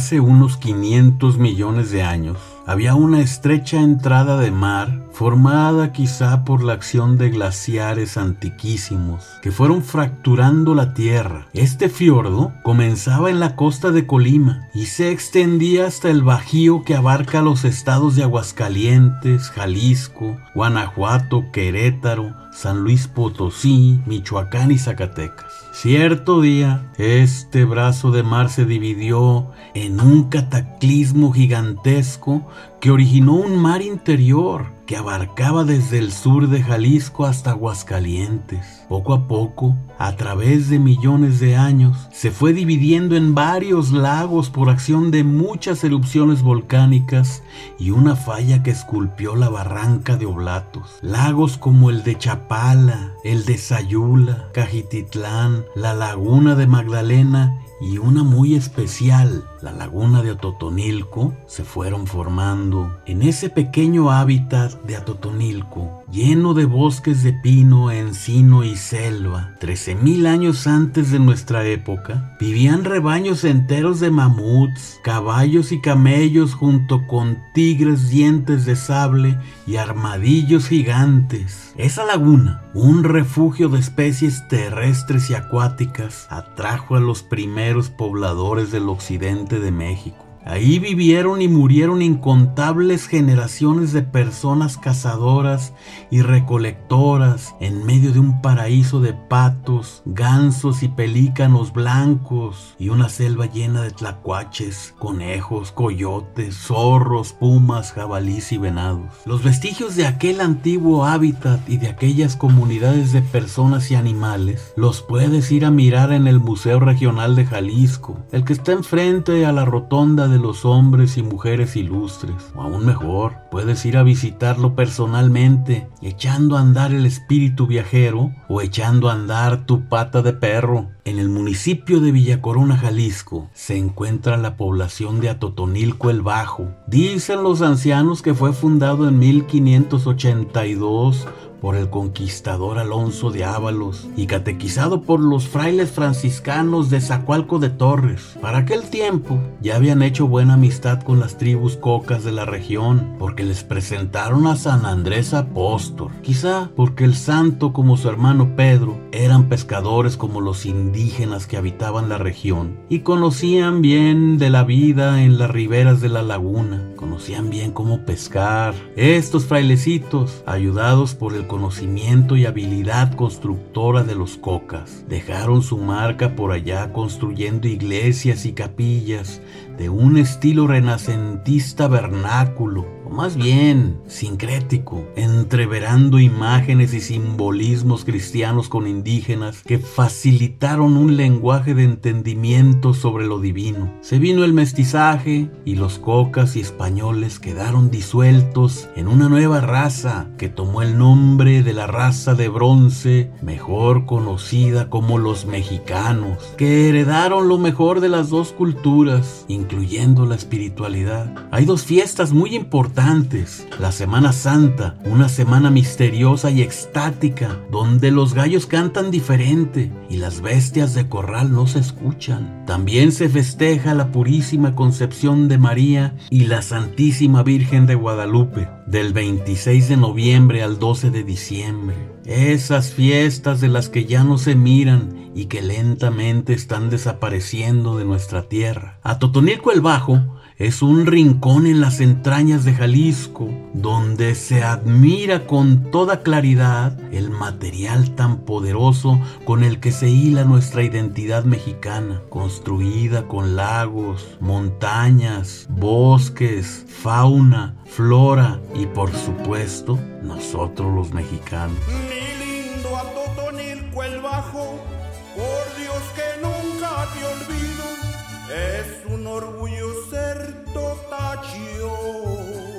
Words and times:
hace 0.00 0.18
unos 0.18 0.56
500 0.56 1.36
millones 1.36 1.90
de 1.90 2.02
años, 2.02 2.38
había 2.66 2.94
una 2.94 3.20
estrecha 3.20 3.82
entrada 3.82 4.38
de 4.38 4.50
mar 4.50 5.06
formada 5.12 5.92
quizá 5.92 6.42
por 6.46 6.62
la 6.62 6.72
acción 6.72 7.18
de 7.18 7.28
glaciares 7.28 8.16
antiquísimos 8.16 9.26
que 9.42 9.52
fueron 9.52 9.82
fracturando 9.82 10.74
la 10.74 10.94
tierra. 10.94 11.48
Este 11.52 11.90
fiordo 11.90 12.54
comenzaba 12.62 13.28
en 13.28 13.40
la 13.40 13.56
costa 13.56 13.90
de 13.90 14.06
Colima 14.06 14.68
y 14.72 14.86
se 14.86 15.10
extendía 15.10 15.86
hasta 15.86 16.08
el 16.08 16.22
bajío 16.22 16.82
que 16.82 16.94
abarca 16.94 17.42
los 17.42 17.66
estados 17.66 18.16
de 18.16 18.22
Aguascalientes, 18.22 19.50
Jalisco, 19.50 20.38
Guanajuato, 20.54 21.52
Querétaro, 21.52 22.34
San 22.52 22.80
Luis 22.80 23.06
Potosí, 23.08 24.00
Michoacán 24.06 24.70
y 24.70 24.78
Zacatecas. 24.78 25.52
Cierto 25.72 26.40
día, 26.40 26.90
este 26.98 27.64
brazo 27.64 28.10
de 28.10 28.22
mar 28.22 28.50
se 28.50 28.64
dividió 28.64 29.50
en 29.74 30.00
un 30.00 30.28
cataclismo 30.28 31.32
gigantesco 31.32 32.46
que 32.80 32.90
originó 32.90 33.34
un 33.34 33.56
mar 33.56 33.82
interior 33.82 34.79
que 34.90 34.96
abarcaba 34.96 35.62
desde 35.62 35.98
el 35.98 36.10
sur 36.10 36.48
de 36.48 36.64
Jalisco 36.64 37.24
hasta 37.24 37.52
Aguascalientes. 37.52 38.82
Poco 38.88 39.14
a 39.14 39.28
poco, 39.28 39.76
a 39.98 40.16
través 40.16 40.68
de 40.68 40.80
millones 40.80 41.38
de 41.38 41.54
años, 41.54 42.08
se 42.10 42.32
fue 42.32 42.52
dividiendo 42.52 43.14
en 43.14 43.32
varios 43.32 43.92
lagos 43.92 44.50
por 44.50 44.68
acción 44.68 45.12
de 45.12 45.22
muchas 45.22 45.84
erupciones 45.84 46.42
volcánicas 46.42 47.44
y 47.78 47.92
una 47.92 48.16
falla 48.16 48.64
que 48.64 48.72
esculpió 48.72 49.36
la 49.36 49.48
barranca 49.48 50.16
de 50.16 50.26
Oblatos. 50.26 50.98
Lagos 51.02 51.56
como 51.56 51.90
el 51.90 52.02
de 52.02 52.18
Chapala, 52.18 53.12
el 53.22 53.44
de 53.44 53.58
Sayula, 53.58 54.48
Cajititlán, 54.52 55.66
la 55.76 55.94
laguna 55.94 56.56
de 56.56 56.66
Magdalena 56.66 57.60
y 57.80 57.98
una 57.98 58.22
muy 58.22 58.54
especial, 58.54 59.44
la 59.62 59.72
laguna 59.72 60.22
de 60.22 60.30
Atotonilco, 60.30 61.34
se 61.46 61.64
fueron 61.64 62.06
formando. 62.06 62.94
En 63.06 63.22
ese 63.22 63.48
pequeño 63.48 64.10
hábitat 64.10 64.80
de 64.82 64.96
Atotonilco, 64.96 65.99
lleno 66.10 66.54
de 66.54 66.64
bosques 66.64 67.22
de 67.22 67.32
pino, 67.32 67.90
encino 67.90 68.64
y 68.64 68.76
selva, 68.76 69.54
13.000 69.60 70.26
años 70.26 70.66
antes 70.66 71.10
de 71.10 71.18
nuestra 71.18 71.64
época, 71.66 72.36
vivían 72.40 72.84
rebaños 72.84 73.44
enteros 73.44 74.00
de 74.00 74.10
mamuts, 74.10 75.00
caballos 75.04 75.72
y 75.72 75.80
camellos 75.80 76.54
junto 76.54 77.06
con 77.06 77.38
tigres 77.54 78.10
dientes 78.10 78.64
de 78.64 78.76
sable 78.76 79.38
y 79.66 79.76
armadillos 79.76 80.68
gigantes. 80.68 81.72
Esa 81.76 82.04
laguna, 82.04 82.62
un 82.74 83.04
refugio 83.04 83.68
de 83.68 83.78
especies 83.78 84.48
terrestres 84.48 85.30
y 85.30 85.34
acuáticas, 85.34 86.26
atrajo 86.30 86.96
a 86.96 87.00
los 87.00 87.22
primeros 87.22 87.88
pobladores 87.88 88.70
del 88.72 88.88
occidente 88.88 89.60
de 89.60 89.70
México. 89.70 90.29
Ahí 90.44 90.78
vivieron 90.78 91.42
y 91.42 91.48
murieron 91.48 92.00
incontables 92.00 93.06
generaciones 93.06 93.92
de 93.92 94.02
personas 94.02 94.78
cazadoras 94.78 95.74
y 96.10 96.22
recolectoras 96.22 97.54
en 97.60 97.84
medio 97.84 98.12
de 98.12 98.20
un 98.20 98.40
paraíso 98.40 99.00
de 99.00 99.12
patos, 99.12 100.02
gansos 100.06 100.82
y 100.82 100.88
pelícanos 100.88 101.74
blancos 101.74 102.74
y 102.78 102.88
una 102.88 103.10
selva 103.10 103.46
llena 103.46 103.82
de 103.82 103.90
tlacuaches, 103.90 104.94
conejos, 104.98 105.72
coyotes, 105.72 106.56
zorros, 106.56 107.34
pumas, 107.34 107.92
jabalís 107.92 108.52
y 108.52 108.58
venados. 108.58 109.12
Los 109.26 109.44
vestigios 109.44 109.94
de 109.94 110.06
aquel 110.06 110.40
antiguo 110.40 111.04
hábitat 111.04 111.68
y 111.68 111.76
de 111.76 111.88
aquellas 111.88 112.36
comunidades 112.36 113.12
de 113.12 113.20
personas 113.20 113.90
y 113.90 113.94
animales 113.94 114.72
los 114.76 115.02
puedes 115.02 115.52
ir 115.52 115.66
a 115.66 115.70
mirar 115.70 116.12
en 116.12 116.26
el 116.26 116.40
Museo 116.40 116.80
Regional 116.80 117.36
de 117.36 117.44
Jalisco, 117.44 118.18
el 118.32 118.44
que 118.44 118.54
está 118.54 118.72
enfrente 118.72 119.44
a 119.44 119.52
la 119.52 119.66
rotonda 119.66 120.29
de 120.30 120.38
los 120.38 120.64
hombres 120.64 121.18
y 121.18 121.22
mujeres 121.22 121.76
ilustres. 121.76 122.52
O 122.54 122.62
aún 122.62 122.86
mejor, 122.86 123.34
puedes 123.50 123.84
ir 123.84 123.96
a 123.96 124.02
visitarlo 124.02 124.74
personalmente, 124.74 125.88
echando 126.00 126.56
a 126.56 126.60
andar 126.60 126.92
el 126.92 127.04
espíritu 127.04 127.66
viajero 127.66 128.32
o 128.48 128.62
echando 128.62 129.10
a 129.10 129.12
andar 129.12 129.66
tu 129.66 129.88
pata 129.88 130.22
de 130.22 130.32
perro. 130.32 130.88
En 131.04 131.18
el 131.18 131.28
municipio 131.28 132.00
de 132.00 132.12
Villacorona, 132.12 132.76
Jalisco, 132.76 133.50
se 133.52 133.76
encuentra 133.76 134.36
la 134.36 134.56
población 134.56 135.20
de 135.20 135.30
Atotonilco 135.30 136.10
el 136.10 136.22
Bajo. 136.22 136.68
Dicen 136.86 137.42
los 137.42 137.62
ancianos 137.62 138.22
que 138.22 138.34
fue 138.34 138.52
fundado 138.52 139.08
en 139.08 139.18
1582 139.18 141.26
por 141.60 141.76
el 141.76 141.90
conquistador 141.90 142.78
Alonso 142.78 143.30
de 143.30 143.44
Ábalos 143.44 144.08
y 144.16 144.26
catequizado 144.26 145.02
por 145.02 145.20
los 145.20 145.46
frailes 145.46 145.90
franciscanos 145.90 146.90
de 146.90 147.00
Zacualco 147.00 147.58
de 147.58 147.70
Torres. 147.70 148.38
Para 148.40 148.58
aquel 148.58 148.84
tiempo 148.84 149.38
ya 149.60 149.76
habían 149.76 150.02
hecho 150.02 150.26
buena 150.26 150.54
amistad 150.54 151.02
con 151.02 151.20
las 151.20 151.38
tribus 151.38 151.76
cocas 151.76 152.24
de 152.24 152.32
la 152.32 152.44
región 152.44 153.16
porque 153.18 153.44
les 153.44 153.64
presentaron 153.64 154.46
a 154.46 154.56
San 154.56 154.86
Andrés 154.86 155.34
Apóstol. 155.34 156.10
Quizá 156.22 156.70
porque 156.74 157.04
el 157.04 157.14
santo 157.14 157.72
como 157.72 157.96
su 157.96 158.08
hermano 158.08 158.56
Pedro 158.56 158.98
eran 159.12 159.48
pescadores 159.48 160.16
como 160.16 160.40
los 160.40 160.66
indígenas 160.66 161.46
que 161.46 161.56
habitaban 161.56 162.08
la 162.08 162.18
región 162.18 162.78
y 162.88 163.00
conocían 163.00 163.82
bien 163.82 164.38
de 164.38 164.50
la 164.50 164.64
vida 164.64 165.22
en 165.22 165.38
las 165.38 165.50
riberas 165.50 166.00
de 166.00 166.08
la 166.08 166.22
laguna. 166.22 166.86
Conocían 166.96 167.50
bien 167.50 167.72
cómo 167.72 168.04
pescar. 168.04 168.74
Estos 168.96 169.46
frailecitos, 169.46 170.42
ayudados 170.46 171.14
por 171.14 171.34
el 171.34 171.46
conocimiento 171.50 172.36
y 172.36 172.46
habilidad 172.46 173.12
constructora 173.14 174.04
de 174.04 174.14
los 174.14 174.36
cocas. 174.36 175.04
Dejaron 175.08 175.64
su 175.64 175.78
marca 175.78 176.36
por 176.36 176.52
allá 176.52 176.92
construyendo 176.92 177.66
iglesias 177.66 178.46
y 178.46 178.52
capillas 178.52 179.42
de 179.76 179.88
un 179.88 180.16
estilo 180.16 180.68
renacentista 180.68 181.88
vernáculo, 181.88 182.86
más 183.10 183.36
bien 183.36 184.00
sincrético, 184.06 185.04
entreverando 185.16 186.18
imágenes 186.18 186.94
y 186.94 187.00
simbolismos 187.00 188.04
cristianos 188.04 188.68
con 188.68 188.86
indígenas 188.86 189.62
que 189.62 189.78
facilitaron 189.78 190.96
un 190.96 191.16
lenguaje 191.16 191.74
de 191.74 191.84
entendimiento 191.84 192.94
sobre 192.94 193.26
lo 193.26 193.40
divino. 193.40 193.92
Se 194.00 194.18
vino 194.18 194.44
el 194.44 194.52
mestizaje 194.52 195.50
y 195.64 195.74
los 195.74 195.98
cocas 195.98 196.56
y 196.56 196.60
españoles 196.60 197.38
quedaron 197.38 197.90
disueltos 197.90 198.88
en 198.96 199.08
una 199.08 199.28
nueva 199.28 199.60
raza 199.60 200.28
que 200.38 200.48
tomó 200.48 200.82
el 200.82 200.96
nombre 200.96 201.62
de 201.62 201.72
la 201.72 201.86
raza 201.86 202.34
de 202.34 202.48
bronce, 202.48 203.30
mejor 203.42 204.06
conocida 204.06 204.88
como 204.88 205.18
los 205.18 205.46
mexicanos, 205.46 206.38
que 206.56 206.88
heredaron 206.88 207.48
lo 207.48 207.58
mejor 207.58 208.00
de 208.00 208.08
las 208.08 208.30
dos 208.30 208.52
culturas, 208.52 209.44
incluyendo 209.48 210.26
la 210.26 210.36
espiritualidad. 210.36 211.34
Hay 211.50 211.64
dos 211.64 211.84
fiestas 211.84 212.32
muy 212.32 212.54
importantes. 212.54 212.99
La 213.78 213.92
Semana 213.92 214.30
Santa, 214.30 214.98
una 215.06 215.30
semana 215.30 215.70
misteriosa 215.70 216.50
y 216.50 216.60
extática, 216.60 217.58
donde 217.72 218.10
los 218.10 218.34
gallos 218.34 218.66
cantan 218.66 219.10
diferente 219.10 219.90
y 220.10 220.18
las 220.18 220.42
bestias 220.42 220.92
de 220.94 221.08
corral 221.08 221.50
no 221.50 221.66
se 221.66 221.78
escuchan. 221.78 222.66
También 222.66 223.12
se 223.12 223.30
festeja 223.30 223.94
la 223.94 224.12
Purísima 224.12 224.74
Concepción 224.74 225.48
de 225.48 225.56
María 225.56 226.14
y 226.28 226.44
la 226.44 226.60
Santísima 226.60 227.42
Virgen 227.42 227.86
de 227.86 227.94
Guadalupe, 227.94 228.68
del 228.86 229.14
26 229.14 229.88
de 229.88 229.96
noviembre 229.96 230.62
al 230.62 230.78
12 230.78 231.10
de 231.10 231.24
diciembre. 231.24 231.96
Esas 232.26 232.92
fiestas 232.92 233.62
de 233.62 233.68
las 233.68 233.88
que 233.88 234.04
ya 234.04 234.24
no 234.24 234.36
se 234.36 234.54
miran 234.54 235.30
y 235.34 235.46
que 235.46 235.62
lentamente 235.62 236.52
están 236.52 236.90
desapareciendo 236.90 237.96
de 237.96 238.04
nuestra 238.04 238.42
tierra. 238.42 238.98
A 239.02 239.18
Totonilco 239.18 239.72
el 239.72 239.80
Bajo 239.80 240.38
es 240.60 240.82
un 240.82 241.06
rincón 241.06 241.66
en 241.66 241.80
las 241.80 242.00
entrañas 242.00 242.66
de 242.66 242.74
Jalisco, 242.74 243.48
donde 243.72 244.34
se 244.34 244.62
admira 244.62 245.46
con 245.46 245.90
toda 245.90 246.22
claridad 246.22 246.98
el 247.12 247.30
material 247.30 248.14
tan 248.14 248.40
poderoso 248.40 249.18
con 249.46 249.64
el 249.64 249.80
que 249.80 249.90
se 249.90 250.10
hila 250.10 250.44
nuestra 250.44 250.82
identidad 250.82 251.44
mexicana, 251.44 252.20
construida 252.28 253.26
con 253.26 253.56
lagos, 253.56 254.36
montañas, 254.38 255.66
bosques, 255.70 256.84
fauna, 256.86 257.76
flora 257.86 258.60
y 258.74 258.84
por 258.84 259.10
supuesto 259.14 259.98
nosotros 260.22 260.94
los 260.94 261.10
mexicanos. 261.14 261.78
Mi 261.88 262.44
lindo 262.44 262.98
Atotonilco 262.98 264.02
el 264.02 264.20
Bajo, 264.20 264.78
por 265.34 265.78
Dios 265.78 266.02
que 266.14 266.42
nunca 266.42 267.08
te 267.14 267.24
olvido, 267.24 267.84
es 268.50 269.04
un 269.06 269.26
orgullo 269.26 269.86
ser 270.10 270.64
totacho. 270.72 272.69